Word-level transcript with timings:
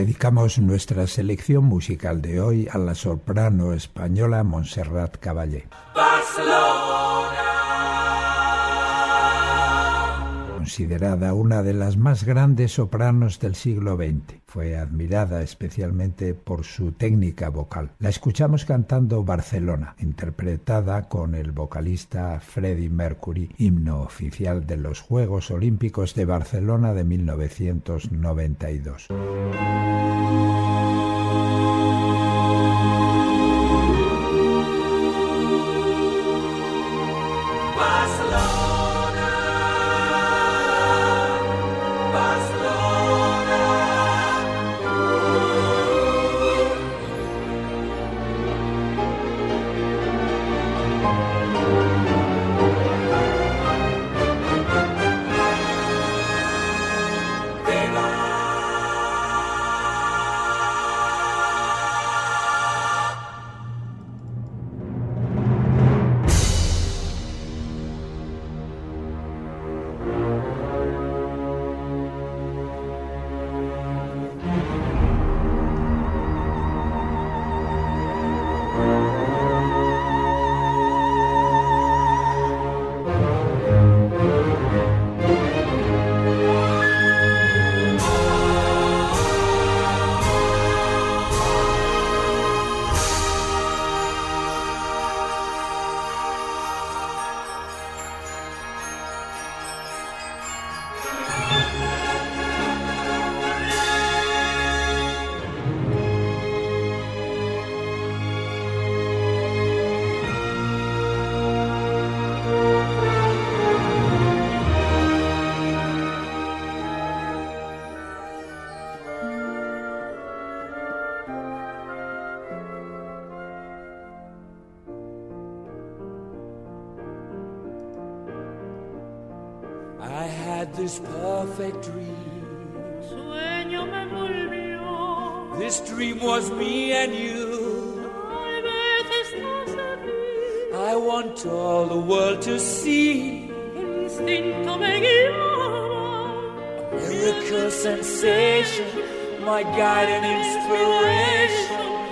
Dedicamos 0.00 0.58
nuestra 0.58 1.06
selección 1.06 1.64
musical 1.64 2.22
de 2.22 2.40
hoy 2.40 2.66
a 2.72 2.78
la 2.78 2.94
soprano 2.94 3.74
española 3.74 4.42
Montserrat 4.42 5.18
Caballé. 5.18 5.68
Considerada 10.70 11.34
una 11.34 11.64
de 11.64 11.74
las 11.74 11.96
más 11.96 12.22
grandes 12.22 12.74
sopranos 12.74 13.40
del 13.40 13.56
siglo 13.56 13.96
XX. 13.96 14.38
Fue 14.46 14.76
admirada 14.76 15.42
especialmente 15.42 16.32
por 16.32 16.62
su 16.62 16.92
técnica 16.92 17.48
vocal. 17.48 17.90
La 17.98 18.08
escuchamos 18.08 18.64
cantando 18.64 19.24
Barcelona, 19.24 19.96
interpretada 19.98 21.08
con 21.08 21.34
el 21.34 21.50
vocalista 21.50 22.38
Freddie 22.38 22.88
Mercury, 22.88 23.50
himno 23.58 24.02
oficial 24.02 24.64
de 24.64 24.76
los 24.76 25.00
Juegos 25.00 25.50
Olímpicos 25.50 26.14
de 26.14 26.24
Barcelona 26.24 26.94
de 26.94 27.02
1992. 27.02 29.08
This 130.74 130.98
perfect 131.00 131.82
dream. 131.82 132.16
Sueño 133.08 133.86
me 133.86 134.04
volvió. 134.12 135.58
This 135.58 135.80
dream 135.80 136.20
was 136.20 136.50
me 136.50 136.92
and 136.92 137.14
you. 137.14 137.80
I 140.90 140.96
want 140.96 141.46
all 141.46 141.86
the 141.86 141.98
world 141.98 142.42
to 142.42 142.58
see. 142.58 143.50
instinto 143.76 144.78
me 144.78 145.00
guiaba. 145.04 145.50
A 146.92 147.08
miracle 147.08 147.70
sensation, 147.70 148.88
my 149.44 149.62
guide 149.62 150.08
and 150.16 150.24
inspiration. 150.38 152.09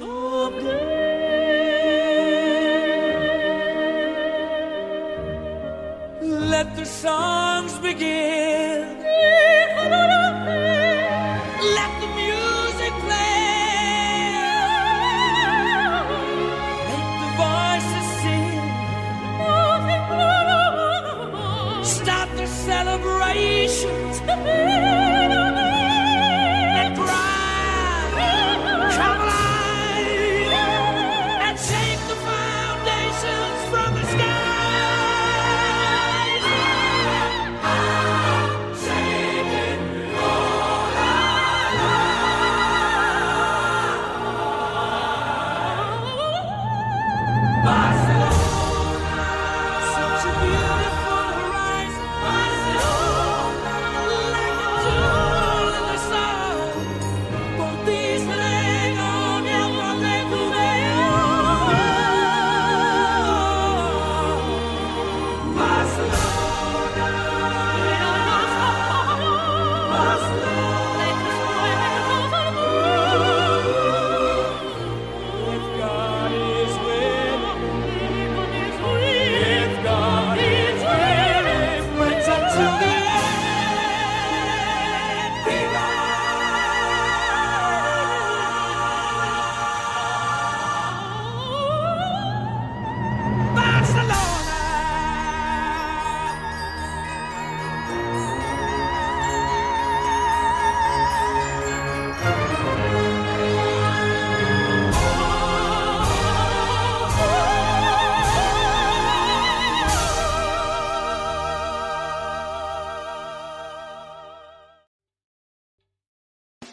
Let 0.00 0.06
the 6.76 6.84
songs 6.84 7.76
begin. 7.78 8.98
Let 11.78 12.00
the 12.00 12.06
music 12.14 12.92
play. 13.06 14.34
Let 16.94 17.06
the 17.22 17.30
voices 17.42 18.08
sing. 18.22 18.62
Start 21.82 22.28
the 22.36 22.46
celebrations. 22.46 24.16